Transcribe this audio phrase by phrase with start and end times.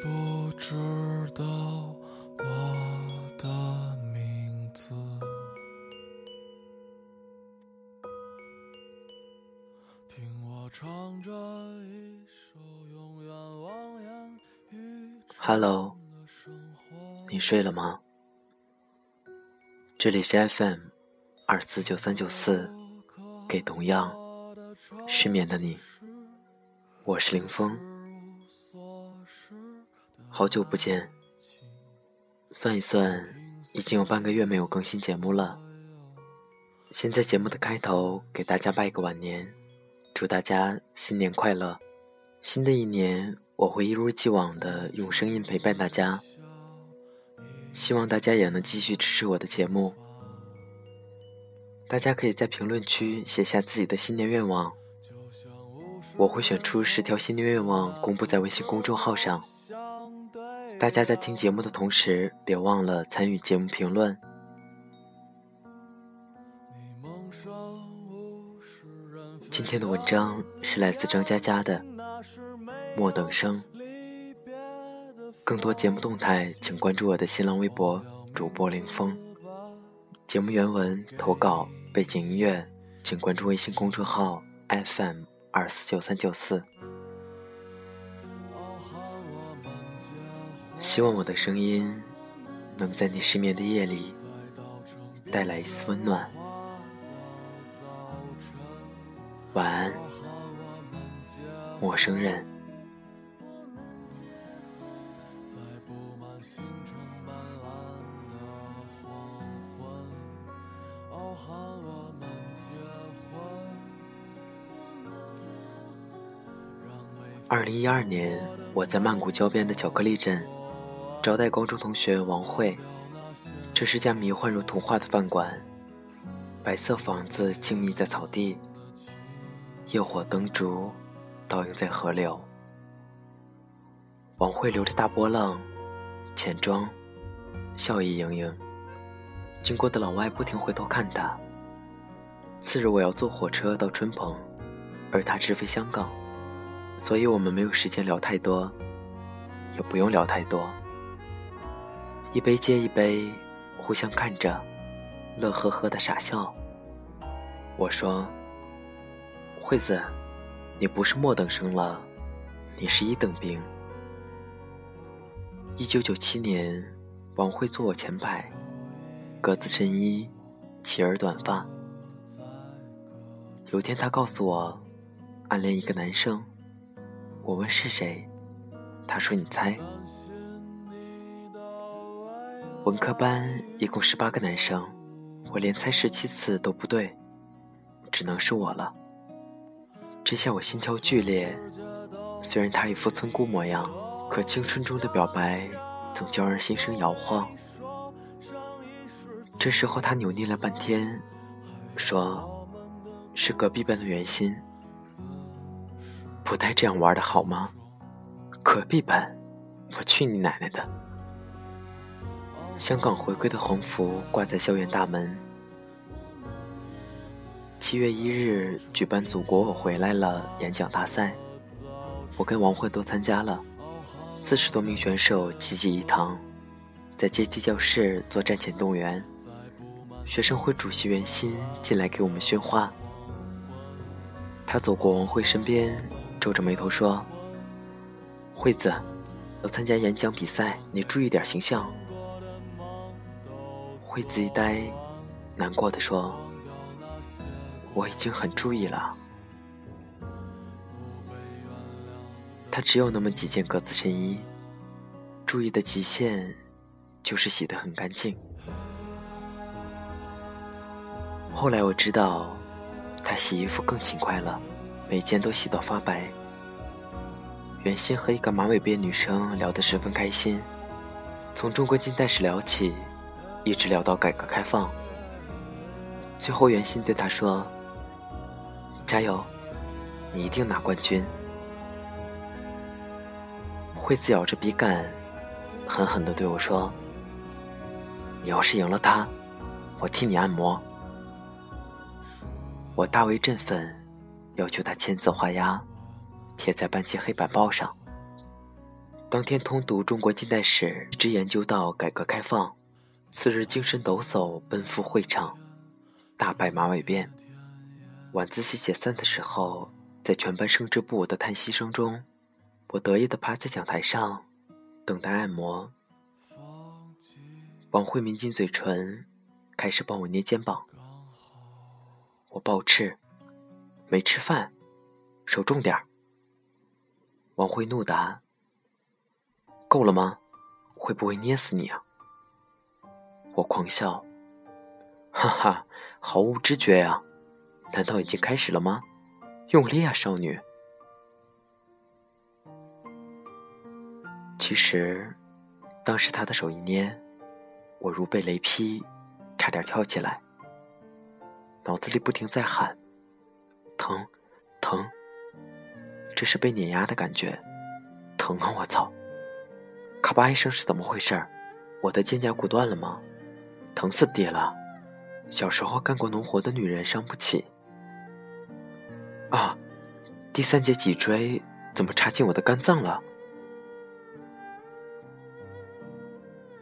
[0.00, 0.76] 不知
[1.34, 1.44] 道
[2.38, 2.44] 我
[3.36, 3.48] 的
[4.14, 4.94] 名字。
[10.08, 11.32] 听我唱着
[11.82, 12.60] 一首
[12.92, 15.96] 永远望眼欲穿 Hello，
[17.28, 17.98] 你睡了吗？
[19.98, 20.78] 这里是 FM
[21.44, 22.70] 二四九三九四，
[23.48, 24.14] 给同样
[25.08, 25.76] 失眠的你，
[27.02, 27.76] 我是林峰，
[30.38, 31.10] 好久不见，
[32.52, 33.34] 算一算，
[33.72, 35.58] 已经有半个月没有更新节目了。
[36.92, 39.52] 先在节目的开头给大家拜个晚年，
[40.14, 41.76] 祝大家新年快乐！
[42.40, 46.20] 新的一年，我会一如既往的用声音陪伴大家。
[47.72, 49.92] 希望大家也能继续支持我的节目。
[51.88, 54.72] 大家可以在评论区写下自己的新年愿望，
[56.16, 59.42] 我会选出十条新年愿望公布在微信公众号上。
[60.78, 64.16] 大家在听节目的同时，别忘了参与节目评论。
[69.50, 71.80] 今天的文章是来自张嘉佳的
[72.96, 73.60] 《莫等生》。
[75.44, 78.00] 更多节目动态，请关注我的新浪微博
[78.32, 79.18] 主播林峰。
[80.28, 82.64] 节目原文投稿、背景音乐，
[83.02, 86.62] 请关注微信公众号 FM 二四九三九四。
[90.80, 91.92] 希望我的声音
[92.76, 94.12] 能在你失眠的夜里
[95.30, 96.28] 带来一丝温暖。
[99.54, 99.92] 晚安，
[101.80, 102.46] 陌生人。
[105.46, 105.56] 在
[105.86, 106.94] 布满星辰
[107.26, 107.66] 斑斓
[108.32, 108.36] 的
[109.02, 109.10] 黄
[109.78, 109.86] 昏，
[111.10, 112.70] 傲寒我们结
[113.24, 113.40] 婚。
[116.86, 116.90] 让
[117.20, 118.40] 微二零一二年，
[118.74, 120.46] 我在曼谷郊边的巧克力镇
[121.28, 122.74] 招待高中同学王慧。
[123.74, 125.62] 这是家迷幻如童话的饭馆，
[126.64, 128.56] 白色房子静谧在草地，
[129.88, 130.90] 夜火灯烛
[131.46, 132.42] 倒映在河流。
[134.38, 135.60] 王慧留着大波浪，
[136.34, 136.88] 浅妆，
[137.76, 138.50] 笑意盈盈。
[139.62, 141.38] 经过的老外不停回头看她。
[142.58, 144.34] 次日我要坐火车到春蓬，
[145.12, 146.08] 而她直飞香港。
[146.96, 148.72] 所以我们没有时间聊太多，
[149.76, 150.66] 也不用聊太多。
[152.34, 153.26] 一杯接一杯，
[153.78, 154.60] 互相看着，
[155.38, 156.54] 乐呵呵的傻笑。
[157.78, 158.26] 我说
[159.58, 159.98] ：“惠子，
[160.78, 161.98] 你不是末等生了，
[162.78, 163.58] 你是一等兵。”
[165.78, 166.84] 一九九七年，
[167.36, 168.50] 王慧坐我前排，
[169.40, 170.28] 格子衬衣，
[170.82, 171.66] 齐耳短发。
[173.68, 174.78] 有天她告诉我，
[175.48, 176.44] 暗恋一个男生。
[177.42, 178.28] 我问是谁，
[179.06, 179.78] 她说你猜。
[182.88, 183.46] 文科班
[183.78, 184.82] 一共十八个男生，
[185.52, 187.14] 我连猜十七次都不对，
[188.10, 188.94] 只能是我了。
[190.24, 191.54] 这下我心跳剧烈，
[192.40, 193.86] 虽然他一副村姑模样，
[194.30, 195.68] 可青春中的表白
[196.14, 197.46] 总叫人心生摇晃。
[199.60, 201.20] 这时候他扭捏了半天，
[201.94, 202.66] 说
[203.34, 204.56] 是隔壁班的袁心。
[206.42, 207.68] 不带这样玩的好吗？
[208.62, 209.30] 隔壁班，
[209.98, 210.88] 我去你奶奶的！
[212.78, 215.36] 香港回归的横幅挂在校园大门。
[217.80, 221.34] 七月一日举办“祖国我回来了”演讲大赛，
[222.36, 223.60] 我跟王慧都参加了。
[224.36, 226.38] 四十多名选手齐聚一堂，
[227.16, 229.22] 在阶梯教室做战前动员。
[230.24, 232.92] 学生会主席袁鑫进来给我们训话。
[234.64, 236.00] 他走过王慧身边。
[236.40, 237.20] 皱着眉头说
[238.54, 238.94] ：“惠子，
[239.62, 241.90] 要参加演讲比赛，你注意点形象。”
[244.18, 244.82] 惠子一呆，
[245.54, 246.34] 难过的说
[247.94, 249.14] ：“我已经很注意了。”
[252.68, 254.40] 她只有那么几件格子衬衣，
[255.46, 256.52] 注意的极限
[257.22, 258.36] 就是洗得很干净。
[261.54, 262.56] 后来我知道，
[263.22, 264.60] 她洗衣服更勤快了。
[265.08, 266.28] 每件都洗到发白。
[267.84, 270.60] 原先和一个马尾辫女生聊得十分开心，
[271.54, 272.92] 从中国近代史聊起，
[273.64, 274.90] 一直聊到改革开放。
[276.38, 277.66] 最后，袁心对他说
[279.06, 279.44] ：“加油，
[280.32, 281.24] 你一定拿冠军。”
[283.94, 285.04] 惠子咬着笔杆，
[285.86, 286.90] 狠狠地对我说
[288.42, 289.26] ：“你要是赢了他，
[289.98, 290.80] 我替你按摩。”
[292.94, 293.94] 我大为振奋。
[294.56, 295.80] 要求他签字画押，
[296.56, 297.94] 贴在班级黑板报上。
[299.30, 302.74] 当天通读中国近代史，一直研究到改革开放。
[303.30, 305.56] 次日精神抖擞，奔赴会场，
[306.36, 307.28] 大摆马尾辫。
[308.32, 309.92] 晚自习解散的时候，
[310.24, 312.24] 在全班生之不我的叹息声中，
[312.88, 314.46] 我得意地趴在讲台上，
[315.04, 315.92] 等待按摩。
[317.90, 319.26] 王慧抿紧嘴唇，
[319.76, 320.86] 开始帮我捏肩膀。
[322.48, 323.18] 我暴斥
[324.08, 324.72] ：“没吃饭，
[325.44, 325.94] 手重点。”
[327.56, 328.40] 王慧怒答
[329.86, 330.38] ：“够了吗？
[330.94, 332.02] 会不会捏死你啊？”
[333.58, 334.24] 我狂笑，
[335.32, 335.84] 哈哈，
[336.20, 337.20] 毫无知觉呀！
[337.92, 339.02] 难道已经开始了吗？
[339.70, 340.56] 用力啊，少女！
[344.60, 345.34] 其实，
[346.04, 347.20] 当时他的手一捏，
[347.98, 349.04] 我如被雷劈，
[349.58, 350.40] 差点跳起来，
[351.84, 352.96] 脑子里不停在喊：
[353.96, 354.24] 疼，
[354.80, 355.04] 疼！
[356.36, 357.60] 这是被碾压的感觉，
[358.36, 358.72] 疼啊！
[358.78, 359.12] 我操！
[360.22, 361.44] 咔吧一声是怎么回事？
[362.00, 363.20] 我的肩胛骨断了吗？
[363.98, 364.72] 疼死爹了！
[365.50, 367.64] 小时候干过农活的女人伤不起。
[369.50, 369.76] 啊，
[370.52, 371.60] 第三节脊椎
[371.94, 373.20] 怎么插进我的肝脏了？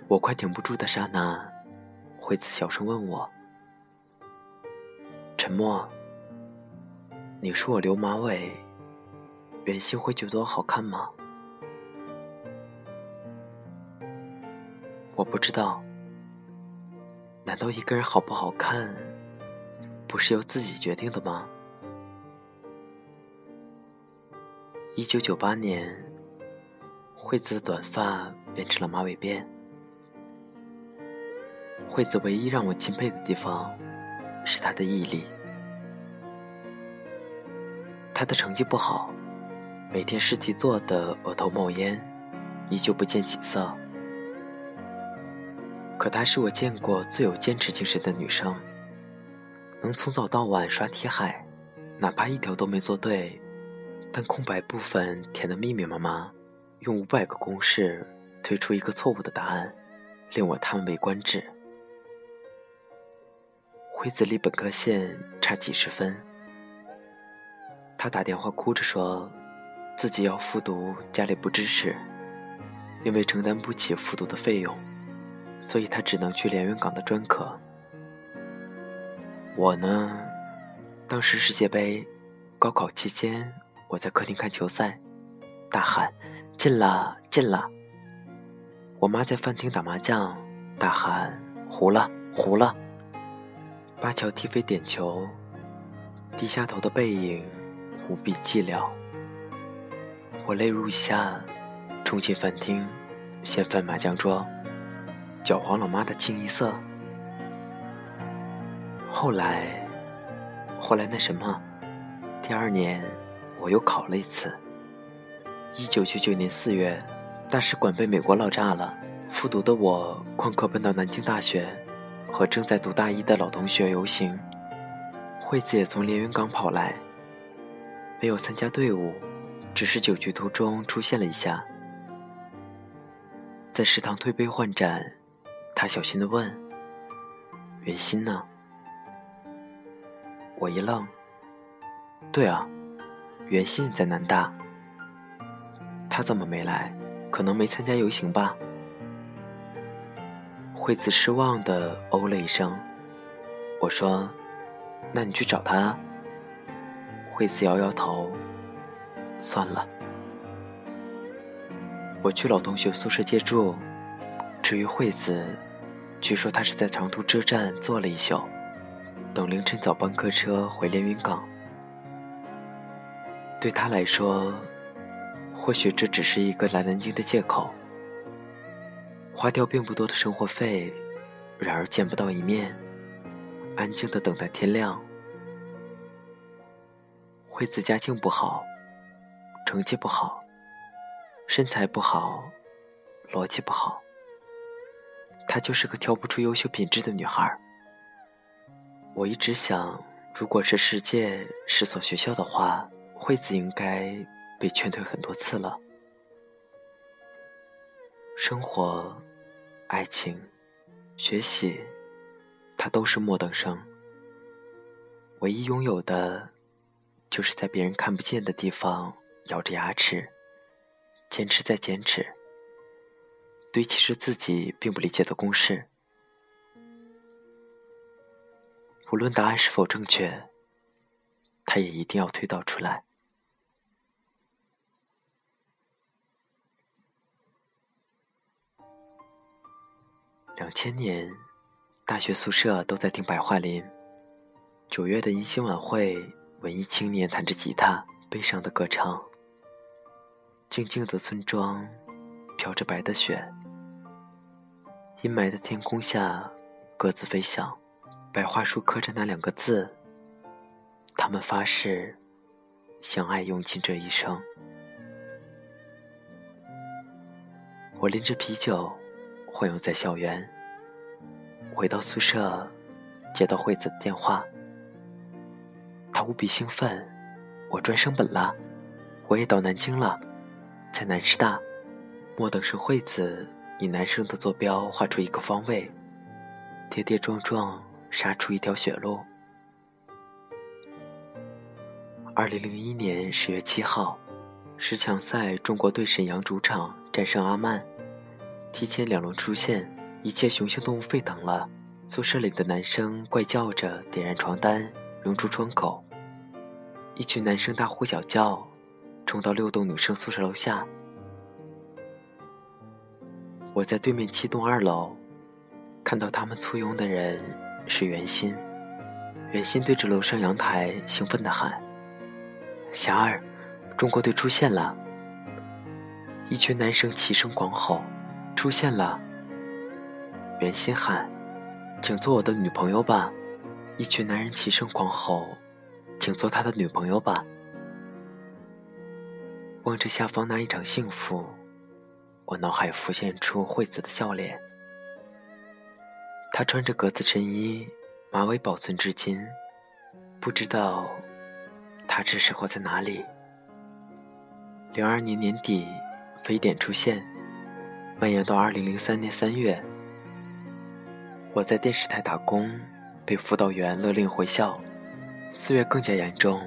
[0.08, 1.42] 我快挺不住的刹那，
[2.20, 3.26] 惠子小声问我
[5.38, 5.88] ：“沉默，
[7.40, 8.52] 你说我留马尾，
[9.64, 11.08] 袁心会觉得我好看吗？”
[15.16, 15.82] 我不知道。
[17.46, 18.92] 难道一个人好不好看，
[20.08, 21.46] 不是由自己决定的吗？
[24.96, 25.96] 一九九八年，
[27.14, 29.44] 惠子的短发变成了马尾辫。
[31.88, 33.72] 惠子唯一让我钦佩的地方，
[34.44, 35.24] 是她的毅力。
[38.12, 39.08] 她的成绩不好，
[39.92, 41.96] 每天试题做的额头冒烟，
[42.70, 43.72] 依旧不见起色。
[45.98, 48.54] 可她是我见过最有坚持精神的女生，
[49.82, 51.44] 能从早到晚刷题海，
[51.98, 53.40] 哪怕一条都没做对，
[54.12, 56.30] 但空白部分填得密密麻麻，
[56.80, 58.06] 用五百个公式
[58.42, 59.74] 推出一个错误的答案，
[60.34, 61.42] 令我叹为观止。
[63.92, 66.14] 惠子离本科线差几十分，
[67.96, 69.30] 她打电话哭着说，
[69.96, 71.96] 自己要复读，家里不支持，
[73.02, 74.76] 因为承担不起复读的费用。
[75.66, 77.58] 所以他只能去连云港的专科。
[79.56, 80.16] 我呢，
[81.08, 82.06] 当时世界杯，
[82.56, 83.52] 高考期间，
[83.88, 84.96] 我在客厅看球赛，
[85.68, 86.14] 大喊
[86.56, 87.68] 进了进了。
[89.00, 90.38] 我妈在饭厅打麻将，
[90.78, 91.36] 大喊
[91.68, 92.72] 糊了糊了。
[94.00, 95.28] 巴乔踢飞点球，
[96.36, 97.44] 低下头的背影
[98.08, 98.88] 无比寂寥。
[100.46, 101.40] 我泪如雨下，
[102.04, 102.86] 冲进饭厅，
[103.42, 104.46] 掀翻麻将桌。
[105.46, 106.74] 搅黄老妈的清一色。
[109.12, 109.86] 后来，
[110.80, 111.62] 后来那什么，
[112.42, 113.00] 第二年
[113.60, 114.52] 我又考了一次。
[115.76, 117.00] 一九九九年四月，
[117.48, 118.92] 大使馆被美国佬炸了，
[119.30, 121.64] 复读的我旷课奔到南京大学，
[122.28, 124.36] 和正在读大一的老同学游行。
[125.40, 126.96] 惠子也从连云港跑来，
[128.20, 129.14] 没有参加队伍，
[129.72, 131.64] 只是酒局途中出现了一下，
[133.72, 135.12] 在食堂推杯换盏。
[135.78, 136.58] 他小心的问
[137.84, 138.42] ：“袁心呢？”
[140.58, 141.06] 我一愣。
[142.32, 142.66] 对啊，
[143.48, 144.50] 袁心在南大。
[146.08, 146.90] 他怎么没来？
[147.30, 148.56] 可能没参加游行吧。
[150.72, 152.74] 惠子失望的哦了一声。
[153.78, 154.26] 我说
[155.12, 155.94] ：“那你去找他。”
[157.34, 158.32] 惠子摇摇头。
[159.42, 159.86] 算了。
[162.22, 163.76] 我去老同学宿舍借住。
[164.62, 165.54] 至于惠子。
[166.20, 168.42] 据说他是在长途车站坐了一宿，
[169.32, 171.46] 等凌晨早班客车回连云港。
[173.60, 174.52] 对他来说，
[175.54, 177.70] 或许这只是一个来南京的借口，
[179.34, 180.92] 花掉并不多的生活费，
[181.58, 182.76] 然而见不到一面，
[183.76, 185.00] 安静的等待天亮。
[187.48, 188.64] 惠子家境不好，
[189.66, 190.42] 成绩不好，
[191.46, 192.44] 身材不好，
[193.30, 194.02] 逻辑不好。
[195.56, 197.58] 她就是个挑不出优秀品质的女孩。
[199.14, 204.14] 我一直想，如果这世界是所学校的话，惠子应该
[204.60, 205.80] 被劝退很多次了。
[208.36, 209.16] 生活、
[209.86, 210.38] 爱情、
[211.16, 211.80] 学习，
[212.76, 213.82] 她都是末等生。
[215.40, 216.50] 唯一拥有的，
[217.30, 220.28] 就是在别人看不见的地方咬着牙齿，
[221.30, 222.35] 坚持再坚持。
[223.76, 225.90] 对其实自己并不理解的公式。
[229.12, 230.48] 无论答案是否正确，
[231.66, 233.04] 他也一定要推导出来。
[240.56, 241.30] 两千年，
[242.06, 243.84] 大学宿舍都在听白桦林。
[244.88, 246.16] 九月的迎新晚会，
[246.60, 249.22] 文艺青年弹着吉他，悲伤的歌唱。
[250.70, 251.86] 静静的村庄，
[252.56, 253.46] 飘着白的雪。
[255.22, 256.50] 阴霾的天空下，
[256.98, 257.74] 鸽子飞翔，
[258.34, 259.90] 白桦树刻着那两个字。
[261.16, 262.14] 他们发誓，
[263.00, 264.38] 相爱用尽这一生。
[267.98, 268.92] 我拎着啤酒，
[269.50, 270.46] 晃悠在校园。
[271.74, 272.70] 回到宿舍，
[273.34, 274.44] 接到惠子的电话。
[276.12, 277.10] 他无比兴奋，
[277.70, 278.54] 我专升本了，
[279.28, 280.20] 我也到南京了，
[280.92, 281.58] 在南师大。
[282.36, 285.90] 莫等是惠子以男生的坐标画出一个方位，
[286.90, 289.20] 跌跌撞撞杀出一条血路。
[292.34, 294.18] 二零零一年十月七号，
[294.76, 297.84] 十强赛，中国队沈阳主场战胜阿曼，
[298.72, 299.90] 提前两轮出线，
[300.22, 301.68] 一切雄性动物沸腾了。
[302.06, 304.90] 宿舍里的男生怪叫着点燃床单，
[305.22, 306.04] 扔出窗口。
[307.14, 308.66] 一群男生大呼小叫，
[309.24, 310.86] 冲到六栋女生宿舍楼下。
[313.76, 315.14] 我在对面七栋二楼，
[316.02, 317.38] 看到他们簇拥的人
[317.86, 318.56] 是袁心。
[319.52, 321.78] 袁心对着楼上阳台兴奋地喊
[322.90, 323.42] ：“霞儿，
[323.94, 324.96] 中国队出现了！”
[326.48, 328.02] 一群男生齐声狂吼
[328.56, 329.20] ：“出现了！”
[330.58, 331.28] 袁心喊
[332.00, 333.30] ：“请做我的女朋友吧！”
[333.98, 335.50] 一群男人齐声狂吼。
[336.18, 337.44] 请做他的女朋友吧。
[339.82, 341.44] 望着下方那一场幸福，
[342.46, 344.58] 我脑海浮现出惠子的笑脸。
[346.52, 347.86] 她穿着格子衬衣，
[348.32, 349.38] 马尾保存至今。
[350.40, 351.10] 不知道
[352.06, 353.24] 她这时候在哪里。
[354.94, 355.86] 零二年年底，
[356.44, 357.20] 非典出现，
[358.18, 359.82] 蔓延到二零零三年三月。
[361.52, 362.70] 我在电视台打工，
[363.24, 364.80] 被辅导员勒令回校。
[365.50, 366.62] 四月更加严重，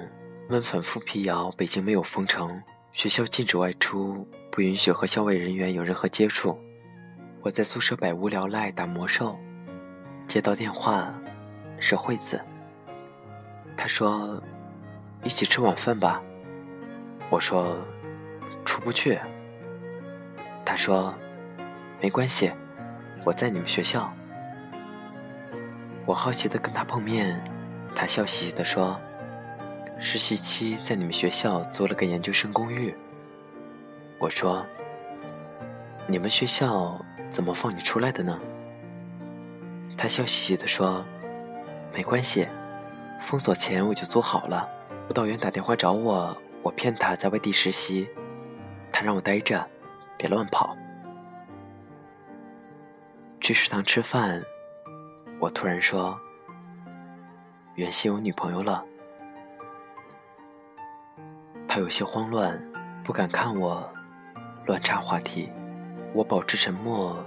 [0.48, 6.58] 们反复辟谣北京没有封城，学校禁止外出，不允许和校外人员有任何接触。
[7.40, 9.38] 我在宿舍百无聊赖打魔兽，
[10.26, 11.14] 接到电话，
[11.78, 12.40] 是惠子。
[13.76, 14.42] 她说
[15.24, 16.22] ：“一起吃晚饭吧。”
[17.30, 17.78] 我说
[18.66, 19.18] ：“出不去。”
[20.66, 21.14] 她说
[22.02, 22.50] ：“没关系，
[23.24, 24.12] 我在你们学校。”
[26.04, 27.42] 我好奇的跟她碰面。
[27.94, 29.00] 他笑嘻嘻地说
[30.00, 32.96] ：“实习期在你们学校租了个研究生公寓。”
[34.18, 34.64] 我说
[36.08, 36.98] ：“你们学校
[37.30, 38.40] 怎么放你出来的呢？”
[39.96, 41.04] 他笑嘻嘻地说
[41.92, 42.48] ：“没关系，
[43.22, 44.68] 封锁前我就租好了。
[45.06, 48.08] 辅导员打电话找我，我骗他在外地实习，
[48.90, 49.66] 他让我待着，
[50.16, 50.74] 别乱跑。”
[53.40, 54.42] 去食堂吃饭，
[55.38, 56.18] 我突然说。
[57.76, 58.84] 袁熙有女朋友了，
[61.72, 62.60] 他有些慌乱，
[63.04, 63.88] 不敢看我，
[64.66, 65.52] 乱插话题。
[66.12, 67.24] 我保持沉默，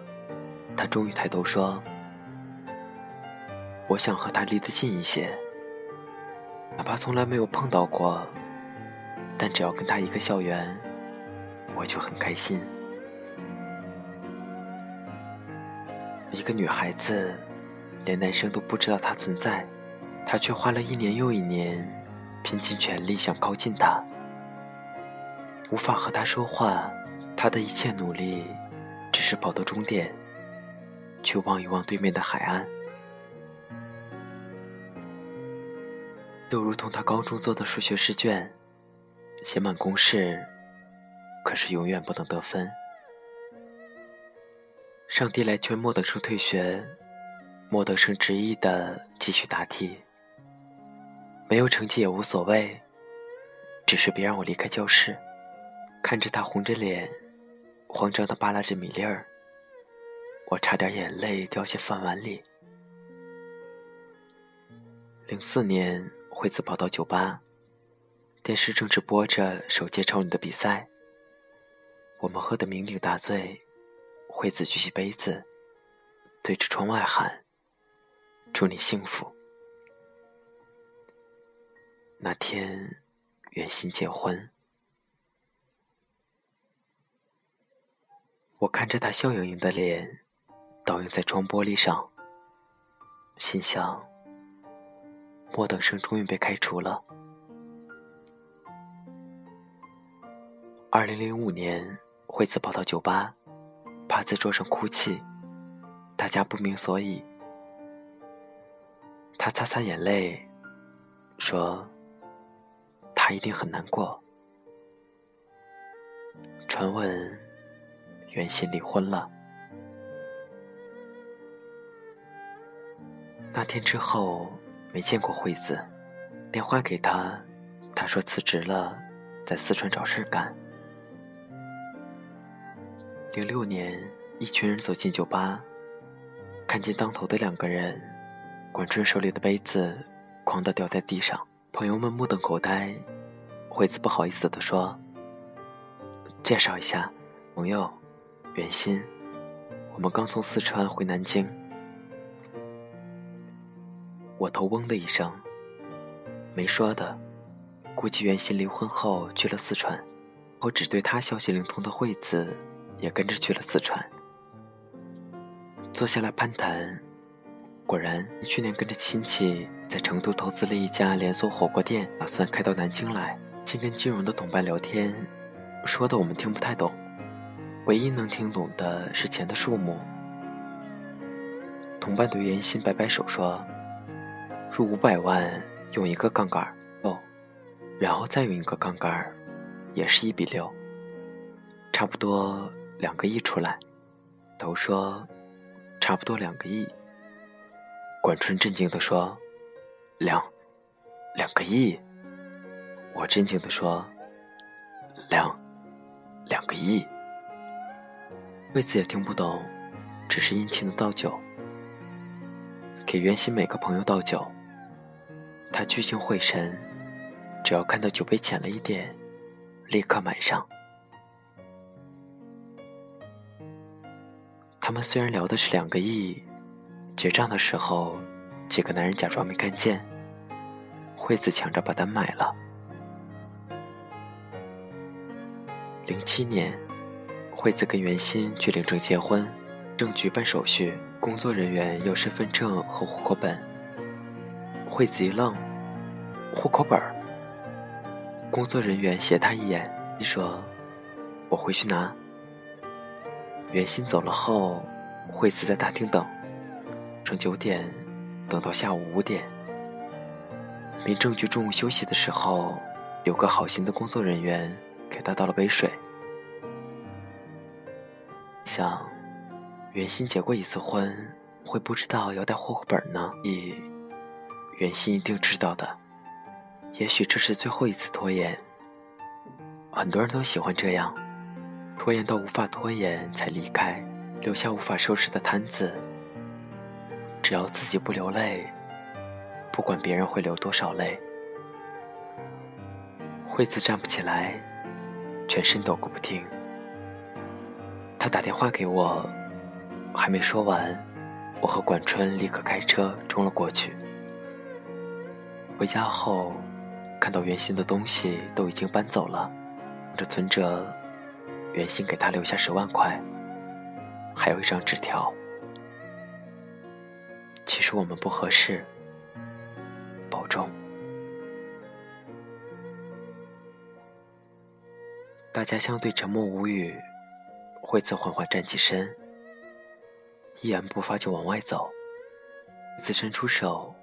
[0.76, 1.82] 他终于抬头说
[3.88, 5.30] ：“我想和他离得近一些，
[6.76, 8.22] 哪怕从来没有碰到过，
[9.38, 10.78] 但只要跟他一个校园，
[11.74, 12.60] 我就很开心。”
[16.32, 17.34] 一个女孩子，
[18.04, 19.66] 连男生都不知道她存在。
[20.26, 21.90] 她却花了一年又一年，
[22.44, 24.04] 拼尽全力想靠近他，
[25.74, 26.94] 无法和他说话。
[27.36, 28.46] 他的一切努力，
[29.12, 30.14] 只是跑到终点，
[31.24, 32.66] 去望一望对面的海岸，
[36.48, 38.54] 就如同他高中做的数学试卷，
[39.44, 40.46] 写满公式，
[41.44, 42.72] 可是永远不能得分。
[45.08, 46.88] 上帝来劝莫德生退学，
[47.68, 49.98] 莫德生执意的继续答题。
[51.50, 52.80] 没有成绩也无所谓，
[53.88, 55.18] 只是别让我离开教室。
[56.04, 57.10] 看着他红着脸，
[57.88, 59.26] 慌张的扒拉着米粒儿，
[60.48, 62.44] 我差点眼泪掉进饭碗里。
[65.28, 67.42] 零四年，惠子跑到酒吧，
[68.44, 70.88] 电视正直播着首届超女的比赛。
[72.20, 73.60] 我们喝得酩酊大醉，
[74.28, 75.42] 惠子举起杯子，
[76.44, 77.46] 对着窗外喊
[78.54, 79.34] ：“祝你幸福。”
[82.20, 83.02] 那天，
[83.52, 84.50] 远行结婚，
[88.64, 90.22] 我看着他笑盈盈的脸，
[90.86, 92.10] 倒映在窗玻璃上，
[93.38, 94.02] 心想：
[95.52, 97.04] 莫等生终于被开除了。
[100.90, 103.36] 二零零五年，惠子跑到酒吧，
[104.08, 105.22] 趴在桌上哭泣，
[106.16, 107.22] 大家不明所以。
[109.38, 110.42] 他擦擦眼泪，
[111.38, 111.86] 说
[113.14, 114.24] ：“他一定很难过。”
[116.70, 117.40] 传闻，
[118.34, 119.30] 原先离婚了。
[123.52, 124.52] 那天之后，
[124.92, 125.80] 没见过惠子，
[126.52, 127.40] 电话给他，
[127.96, 129.00] 他说辞职了，
[129.46, 130.54] 在四川找事干。
[133.34, 134.00] 零六年，
[134.40, 135.64] 一群人走进酒吧，
[136.68, 138.02] 看见当头的两个人，
[138.72, 139.98] 管春手里的杯子
[140.44, 141.40] 哐的掉在地上，
[141.72, 142.94] 朋友们目瞪口呆。
[143.70, 145.00] 惠子不好意思地说
[146.44, 147.12] ：“介绍一下，
[147.56, 147.92] 朋友，
[148.56, 149.02] 袁心，
[149.96, 151.48] 我们刚从四川回南京。”
[154.38, 155.32] 我头嗡的一声，
[156.54, 157.20] 没说的，
[157.96, 160.04] 估计袁心离婚后去了四川，
[160.60, 162.56] 我只对他消息灵通的惠子。
[163.00, 164.02] 也跟着去了四川，
[165.92, 166.98] 坐下来攀谈。
[167.86, 173.38] 果然，去年跟着亲戚在成都投资了一家连锁火锅店，打算开到南京来。
[173.66, 175.14] 竟跟金融的同伴聊天，
[175.86, 176.94] 说的我们听不太懂，
[177.86, 179.98] 唯一能听懂的是钱的数目。
[182.00, 183.64] 同伴对袁鑫摆摆手说
[184.72, 185.50] ：“入五百万
[185.94, 186.66] 用一个杠杆
[187.02, 187.18] 哦，
[188.00, 189.32] 然后再用一个杠杆
[189.94, 190.72] 也是一比六，
[191.92, 193.78] 差不多。”两个亿出来，
[194.58, 195.28] 头说
[196.00, 196.88] 差不多两个亿。
[198.22, 199.38] 管春震惊地说
[200.20, 200.42] ：“两
[201.36, 202.00] 两个亿。”
[203.14, 204.06] 我震惊地说
[205.30, 205.60] ：“两
[206.46, 207.06] 两个亿。”
[208.74, 209.64] 惠子也听不懂，
[210.28, 211.40] 只是殷勤的倒酒，
[213.06, 214.44] 给袁心每个朋友倒酒。
[215.72, 216.76] 他聚精会神，
[217.64, 219.16] 只要看到酒杯浅了一点，
[219.90, 220.68] 立刻满上。
[224.82, 226.44] 他们虽然聊的是两个亿，
[227.16, 228.18] 结账的时候，
[228.68, 230.04] 几个男人假装没看见。
[231.16, 232.52] 惠子抢着把单买了。
[236.08, 236.76] 零七年，
[237.56, 239.48] 惠子跟袁鑫去领证结婚，
[239.96, 243.58] 证局办手续，工作人员要身份证和户口本。
[244.90, 245.56] 惠子一愣，
[246.54, 247.02] 户口本
[248.52, 249.90] 工作人员斜他一眼，
[250.20, 250.62] 你说
[251.48, 252.14] ：“我回去拿。”
[253.72, 254.84] 袁鑫走了后，
[255.32, 256.26] 惠子在大厅等，
[257.24, 257.90] 从九点
[258.50, 259.44] 等到下午五点。
[261.06, 262.78] 民政局中午休息的时候，
[263.24, 264.76] 有个好心的工作人员
[265.10, 265.90] 给他倒了杯水。
[268.76, 269.00] 想，
[269.92, 271.16] 袁鑫结过一次婚，
[271.64, 273.32] 会不知道要带户口本呢？
[273.44, 273.76] 你，
[274.80, 275.88] 袁鑫一定知道的。
[276.94, 278.60] 也许这是最后一次拖延。
[279.92, 281.14] 很多人都喜欢这样。
[282.00, 284.04] 拖延到无法拖延才离开，
[284.42, 285.94] 留下无法收拾的摊子。
[287.44, 288.66] 只要自己不流泪，
[289.72, 291.20] 不管别人会流多少泪。
[293.48, 294.60] 惠子站不起来，
[295.48, 296.44] 全身抖个不停。
[298.24, 299.30] 他打电话给我，
[300.16, 300.98] 还没说完，
[301.60, 303.94] 我和管春立刻开车冲了过去。
[305.78, 306.54] 回家后，
[307.20, 309.52] 看到原先的东西都已经搬走了，
[310.16, 310.88] 这存折。
[311.74, 313.22] 袁鑫给他留下十万块，
[314.34, 315.30] 还有一张纸条。
[317.66, 318.86] 其实我们不合适，
[320.30, 320.70] 保重。
[325.52, 326.96] 大家相对沉默无语。
[327.86, 329.14] 惠子缓缓站起身，
[330.62, 331.92] 一言不发就往外走。
[332.98, 333.94] 子伸出手，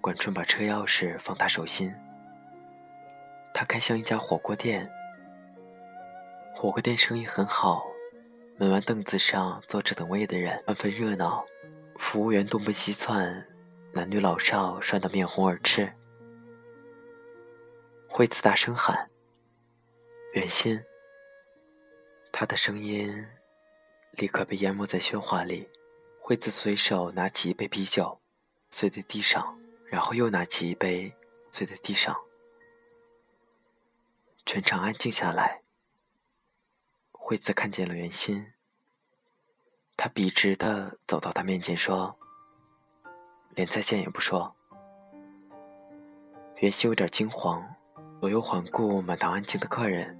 [0.00, 1.94] 管春把车钥匙放他手心。
[3.54, 4.90] 他开向一家火锅店。
[6.52, 7.86] 火锅店生意很好，
[8.58, 11.46] 门外凳子上坐着等位的人万分热闹，
[11.96, 13.46] 服务员东奔西窜，
[13.92, 15.92] 男女老少涮得面红耳赤。
[18.08, 19.08] 惠子大声喊
[20.34, 20.82] ：“袁心！”
[22.38, 23.26] 他的声音
[24.10, 25.70] 立刻被淹没在喧哗里。
[26.20, 28.20] 惠子随手拿起一杯啤酒，
[28.68, 31.16] 醉在地上，然后又拿起一杯，
[31.50, 32.14] 醉在地上。
[34.44, 35.62] 全场安静下来。
[37.12, 38.52] 惠子看见了袁心，
[39.96, 42.18] 他笔直的走到他面前说
[43.56, 44.54] ：“连再见也不说。”
[46.60, 47.66] 袁心有点惊慌，
[48.20, 50.18] 左右环顾满堂安静的客人，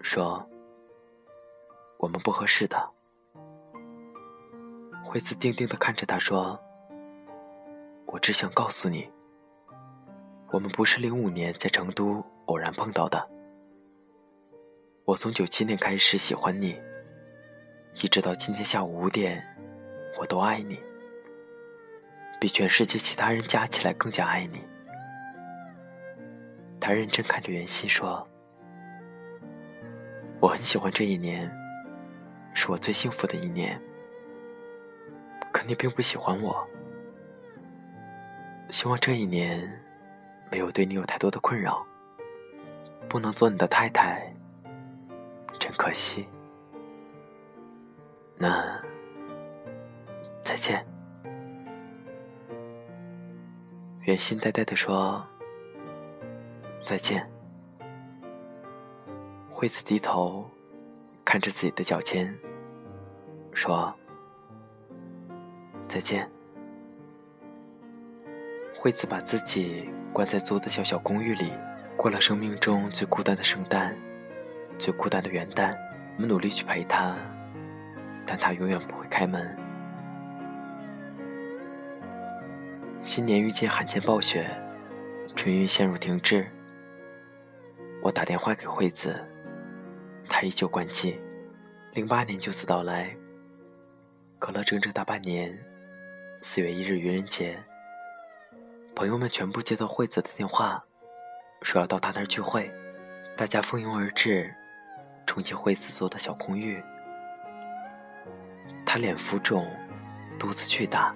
[0.00, 0.48] 说
[2.02, 2.90] ：“我们不合适的。
[5.04, 6.60] 惠子定定的看着他说
[8.06, 9.08] ：“我只想告诉你，
[10.50, 13.30] 我们不是零五年在成都偶然碰到的。
[15.04, 16.76] 我从九七年开始喜欢你，
[18.02, 19.40] 一直到今天下午五点，
[20.18, 20.82] 我都爱你，
[22.40, 24.60] 比全世界其他人加起来更加爱你。”
[26.80, 28.26] 他认真看着袁熙说
[30.42, 31.48] ：“我很喜欢这一年，
[32.54, 33.80] 是我最幸福的一年。”
[35.52, 36.66] 可你并不喜欢我，
[38.70, 39.70] 希望这一年
[40.50, 41.86] 没有对你有太多的困扰。
[43.08, 44.34] 不能做你的太太，
[45.58, 46.26] 真可惜。
[48.36, 48.80] 那
[50.42, 50.82] 再见。
[54.00, 55.22] 袁心呆呆的说
[56.80, 57.30] ：“再见。”
[59.52, 60.48] 惠子低头
[61.24, 62.36] 看着自己的脚尖，
[63.52, 63.94] 说。
[65.88, 66.30] 再见。
[68.74, 71.52] 惠子把自己关在租的小小公寓里，
[71.96, 73.96] 过了生命中最孤单的圣诞，
[74.78, 75.76] 最孤单的元旦。
[76.16, 77.14] 我们努力去陪她，
[78.26, 79.56] 但她永远不会开门。
[83.00, 84.50] 新年遇见罕见暴雪，
[85.36, 86.46] 春运陷入停滞。
[88.02, 89.24] 我打电话给惠子，
[90.32, 91.20] 他依旧关机。
[91.92, 93.14] 零八年就此到来，
[94.38, 95.56] 隔了整整大半年。
[96.40, 97.62] 四月一日愚人节，
[98.96, 100.82] 朋友们全部接到惠子的电话，
[101.60, 102.68] 说要到他那儿聚会，
[103.36, 104.52] 大家蜂拥而至，
[105.26, 106.82] 冲进惠子租的小公寓。
[108.86, 109.70] 他脸浮肿，
[110.38, 111.14] 肚子巨大，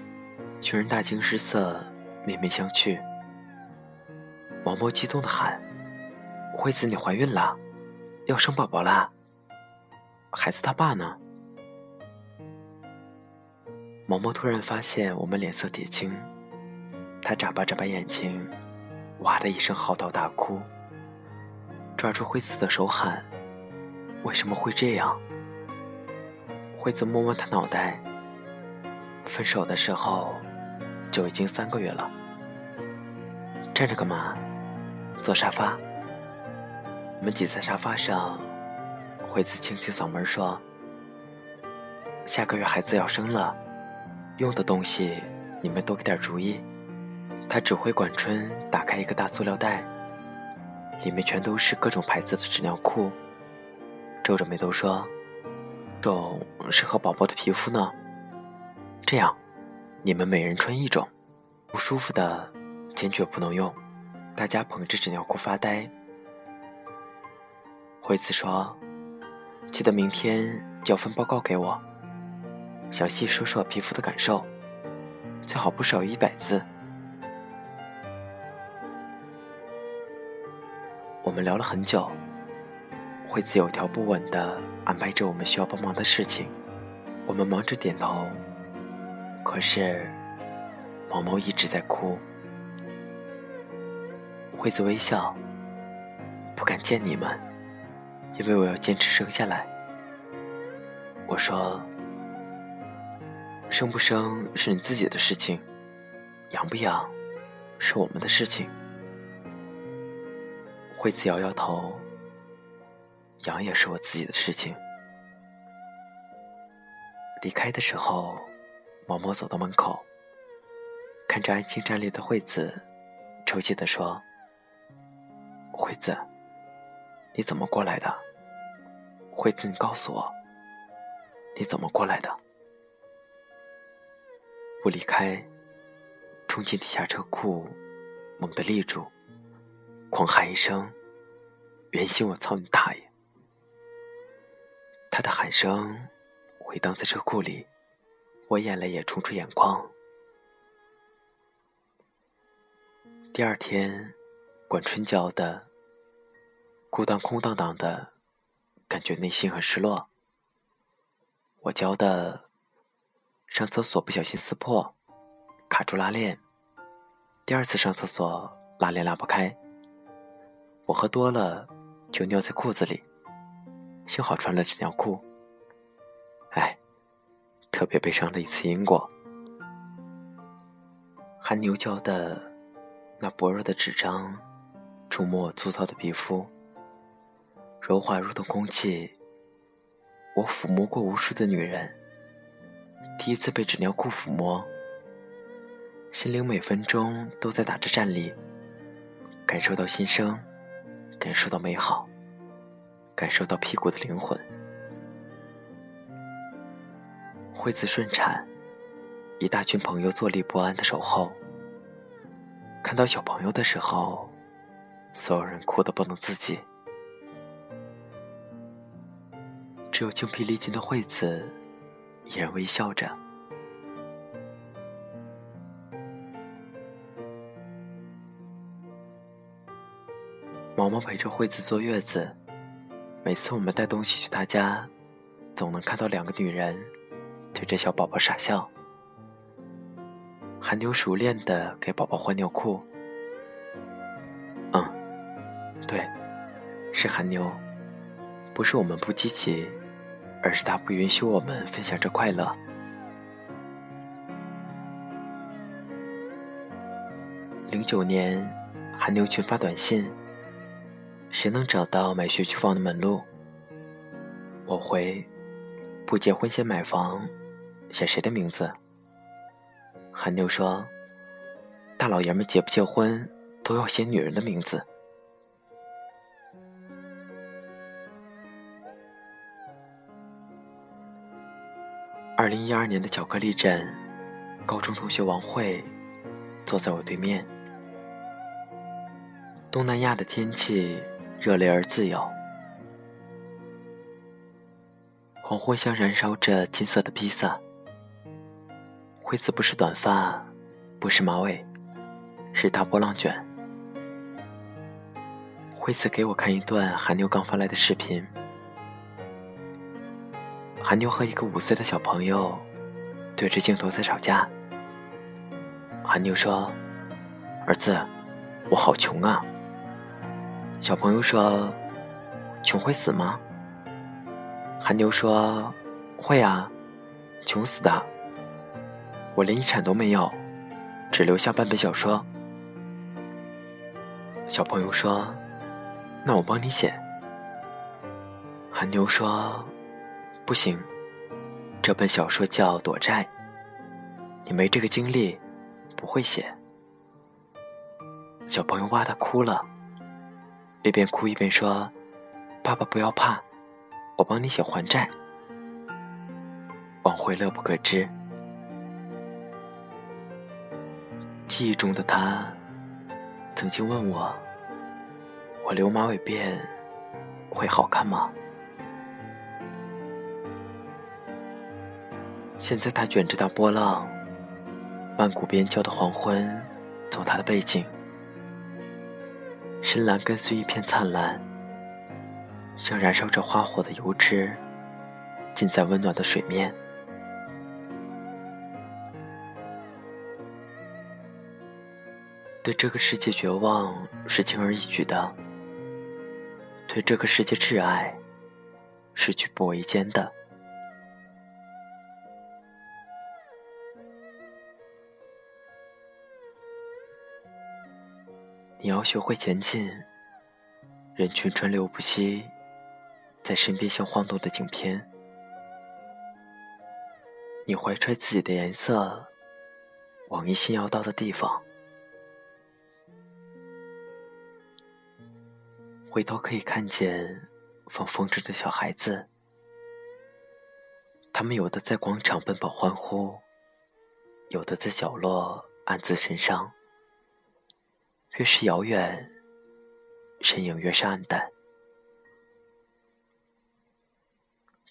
[0.61, 1.83] 群人大惊失色，
[2.27, 3.01] 面面相觑。
[4.63, 5.61] 毛毛激动的喊
[6.57, 7.57] ：“惠子，你怀孕了，
[8.27, 9.09] 要生宝宝啦！
[10.33, 11.17] 孩子他爸呢？”
[14.07, 16.13] 毛毛突然发现我们脸色铁青，
[17.23, 18.45] 他眨巴眨巴眼睛，
[19.21, 20.61] 哇的一声嚎啕大哭，
[21.97, 23.25] 抓住惠子的手喊
[24.25, 25.17] ：“为什么会这样？”
[26.77, 28.01] 惠子摸摸他脑袋，
[29.25, 30.35] 分手的时候
[31.13, 32.11] 就已经三个月了。
[33.73, 34.37] 站着干嘛？
[35.23, 35.79] 坐沙发。
[37.19, 38.39] 我们挤在沙发上，
[39.29, 40.61] 惠子清清嗓门说
[42.27, 43.57] ：“下个月孩子要生了。”
[44.39, 45.15] 用的东西，
[45.63, 46.61] 你们多给点主意。
[47.49, 49.83] 他指挥管春打开一个大塑料袋，
[51.03, 53.11] 里面全都是各种牌子的纸尿裤。
[54.23, 55.07] 皱着眉头说
[56.03, 56.39] ：“种
[56.71, 57.91] 适合宝宝的皮肤呢。
[59.07, 59.35] 这样，
[60.03, 61.09] 你们每人穿一种，
[61.67, 62.53] 不舒服的
[62.95, 63.73] 坚决不能用。”
[64.37, 65.91] 大家捧着纸尿裤发呆。
[68.07, 68.73] 惠子说
[69.73, 71.77] ：“记得明天交份报告给我。”
[72.89, 74.47] 详细说说皮肤的感受，
[75.45, 76.63] 最好不少于一百字。
[81.25, 82.09] 我们聊了很久，
[83.27, 86.47] 惠子有条不紊的安排着我们需要帮忙的事情，
[87.27, 88.25] 我们忙着点头。
[89.43, 90.09] 可是，
[91.11, 92.17] 毛毛一直在哭。
[94.57, 95.35] 惠子微笑，
[96.55, 97.37] 不敢见你们，
[98.39, 99.67] 因为我要坚持生下来。
[101.27, 101.81] 我说。
[103.69, 105.61] 生不生是你自己的事情，
[106.51, 107.05] 养不养
[107.81, 108.71] 是我们的事情。
[110.97, 111.93] 惠子摇摇头，
[113.47, 114.73] 养也是我自己的事情。
[117.43, 118.39] 离开的时候，
[119.09, 120.01] 毛毛走到门口，
[121.29, 122.73] 看着安静站立的惠子，
[123.45, 124.23] 抽泣的说
[125.75, 126.17] ：“惠子，
[127.35, 128.17] 你怎么过来的？
[129.37, 130.33] 惠子，你告诉我，
[131.55, 132.35] 你怎么过来的？”
[134.83, 135.47] 不离开，
[136.49, 137.69] 冲进地下车库，
[138.39, 139.07] 猛地立住，
[140.11, 140.91] 狂喊一声
[141.93, 143.03] ：“袁心，我操你大爷！”
[145.11, 146.09] 他的喊声
[146.59, 147.67] 回荡在车库里，
[148.49, 149.91] 我眼泪也冲出眼眶。
[153.35, 154.15] 第二天，
[154.69, 155.67] 管春娇的，
[156.89, 158.13] 孤单空荡荡的，
[158.89, 160.09] 感觉内心很失落。
[161.63, 162.47] 我教的。
[163.49, 164.95] 上厕所不小心撕破，
[165.69, 166.39] 卡住拉链。
[167.47, 169.57] 第二次上厕所拉链拉不开，
[170.85, 171.67] 我喝多了
[172.11, 173.03] 就尿在裤子里，
[174.05, 175.25] 幸好穿了纸尿裤。
[176.51, 176.77] 哎，
[177.71, 179.09] 特别悲伤的一次因果。
[181.41, 182.53] 汗牛胶的
[183.21, 184.37] 那薄弱的纸张，
[185.09, 186.45] 触摸我粗糙的皮肤，
[187.87, 189.09] 柔滑如同空气，
[190.35, 191.89] 我抚摸过无数的女人，
[193.17, 194.67] 第一次被纸尿裤抚摸，
[196.11, 198.35] 心灵每分钟都在打着战栗，
[199.47, 200.37] 感受到新生，
[201.17, 202.09] 感受到美好，
[203.15, 204.37] 感受到屁股的灵魂。
[207.55, 208.45] 惠子顺产，
[209.39, 211.31] 一大群朋友坐立不安的守候。
[212.83, 214.29] 看到小朋友的时候，
[215.15, 216.59] 所有人哭得不能自己。
[219.97, 221.51] 只有精疲力尽的惠子
[222.27, 223.11] 依然微笑着。
[230.77, 232.31] 毛毛陪着惠子坐月子，
[233.25, 234.87] 每次我们带东西去他家，
[235.55, 236.79] 总能看到两个女人
[237.55, 238.71] 对着小宝宝傻笑。
[240.61, 242.87] 韩牛熟练的给宝宝换尿裤。
[244.75, 244.85] 嗯，
[245.89, 246.07] 对，
[246.93, 247.51] 是韩牛，
[248.53, 249.67] 不是我们不积极。
[250.47, 252.57] 而是他不允许我们分享这快乐。
[257.69, 258.49] 零九年，
[258.97, 260.09] 韩牛群发短信
[261.31, 263.21] ：“谁能找到买学区房的门路？”
[264.67, 265.27] 我回
[266.07, 267.29] ：“不结婚先买房，
[267.91, 268.73] 写谁的名字？”
[270.15, 270.87] 韩牛说
[271.99, 273.29] ：“大老爷们结不结婚
[273.65, 274.81] 都要写女人的名字。”
[282.47, 283.93] 二零一二年的巧克力镇，
[284.65, 285.83] 高中同学王慧
[286.65, 287.45] 坐在我对面。
[289.69, 291.03] 东南亚的天气
[291.41, 292.25] 热烈而自由，
[295.43, 297.59] 黄昏像燃烧着金色的披萨。
[299.21, 300.41] 惠子不是短发，
[301.01, 301.67] 不是马尾，
[302.53, 303.45] 是大波浪卷。
[305.75, 308.25] 惠子给我看一段韩牛刚发来的视频。
[310.89, 312.57] 韩牛和一个五岁的小朋友
[313.35, 314.49] 对着镜头在吵架。
[316.05, 316.71] 韩牛说
[317.67, 317.99] ：“儿子，
[318.71, 319.45] 我好穷啊。”
[320.81, 321.69] 小朋友说
[322.63, 323.37] ：“穷会死吗？”
[324.81, 325.75] 韩牛说
[326.23, 326.71] ：“会啊，
[327.45, 327.91] 穷死的。
[329.35, 330.33] 我连遗产都没有，
[331.11, 332.25] 只留下半本小说。”
[334.47, 335.27] 小朋友说
[336.25, 336.95] ：“那我帮你写。”
[338.71, 339.65] 韩牛说。
[340.47, 340.81] 不行，
[341.83, 343.25] 这本小说叫《躲债》，
[344.45, 345.37] 你没这个经历，
[345.97, 346.47] 不会写。
[348.47, 349.61] 小朋友哇的哭了，
[350.85, 351.91] 一边哭一边说
[352.63, 353.43] ：“爸爸不要怕，
[354.17, 355.11] 我帮你写还债。”
[357.03, 358.09] 王慧乐不可支。
[361.49, 362.47] 记忆中的他，
[363.57, 364.33] 曾经问我
[365.67, 366.57] ：“我留马尾辫
[367.51, 368.31] 会好看吗？”
[372.59, 374.09] 现在他卷着大波浪，
[375.19, 376.61] 曼谷边郊的黄昏，
[377.11, 377.85] 做他的背景。
[379.83, 381.41] 深蓝跟随一片灿烂，
[382.77, 384.53] 像燃烧着花火的油脂，
[385.55, 386.75] 浸在温暖的水面。
[392.63, 393.95] 对这个世界绝望
[394.27, 395.33] 是轻而易举的，
[396.89, 398.13] 对这个世界挚爱
[399.15, 400.33] 是举步维艰的。
[408.87, 409.93] 你要学会前进。
[411.17, 412.49] 人群川流不息，
[413.43, 415.11] 在身边像晃动的景片。
[417.67, 419.27] 你怀揣自己的颜色，
[420.29, 421.61] 往一心要到的地方。
[426.09, 427.49] 回头可以看见
[427.89, 429.29] 放风筝的小孩子，
[431.33, 433.37] 他们有的在广场奔跑欢呼，
[434.51, 436.73] 有的在角落暗自神伤。
[438.37, 439.31] 越是遥远，
[440.43, 441.51] 身影越是暗淡。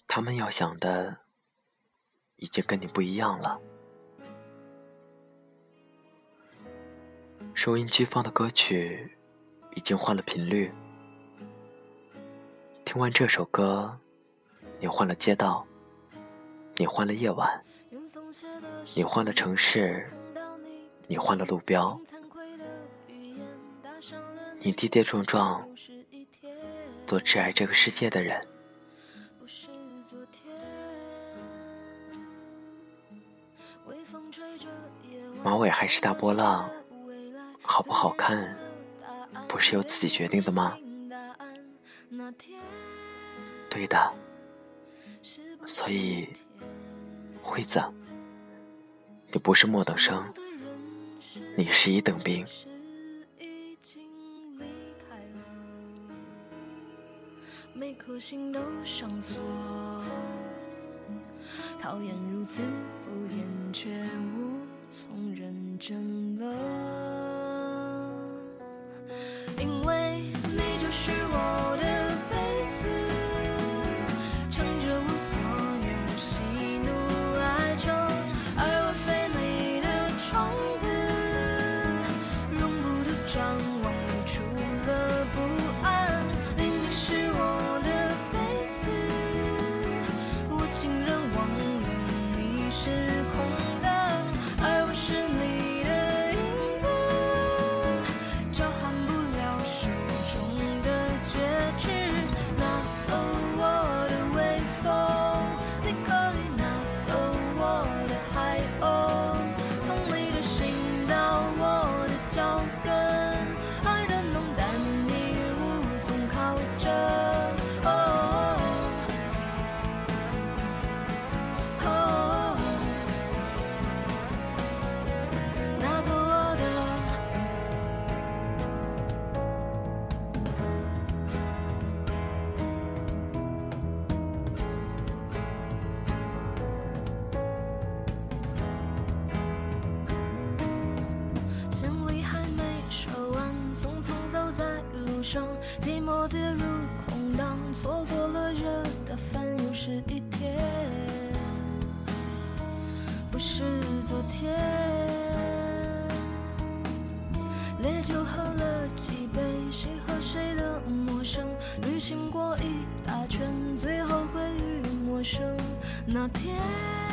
[0.08, 1.18] 他们要想的，
[2.36, 3.60] 已经跟你不一样了。
[7.54, 9.16] 收音机放的歌曲，
[9.76, 10.72] 已经换了频率。
[12.84, 13.96] 听完这首歌，
[14.80, 15.64] 你换了街道，
[16.74, 17.64] 你换了夜晚，
[18.96, 20.10] 你换了城市，
[21.06, 22.00] 你换了路标。
[24.60, 25.68] 你跌跌撞撞，
[27.06, 28.40] 做挚爱这个世界的人。
[35.42, 36.68] 马尾还是大波浪，
[37.62, 38.56] 好不好看，
[39.46, 40.76] 不是由自己决定的吗？
[43.70, 44.12] 对的，
[45.64, 46.28] 所以，
[47.42, 47.82] 惠子，
[49.30, 50.32] 你不是末等生，
[51.56, 52.44] 你是一等兵。
[57.78, 59.38] 每颗心都上锁，
[61.78, 62.62] 讨厌如此
[63.04, 63.90] 敷衍，却
[64.34, 66.44] 无从认真了，
[69.60, 69.95] 因为
[153.36, 153.62] 不是
[154.08, 154.56] 昨天。
[157.82, 161.46] 烈酒喝了几杯，谁和谁的陌生？
[161.82, 163.46] 旅行过一大圈，
[163.76, 165.54] 最后归于陌生。
[166.06, 167.05] 那天。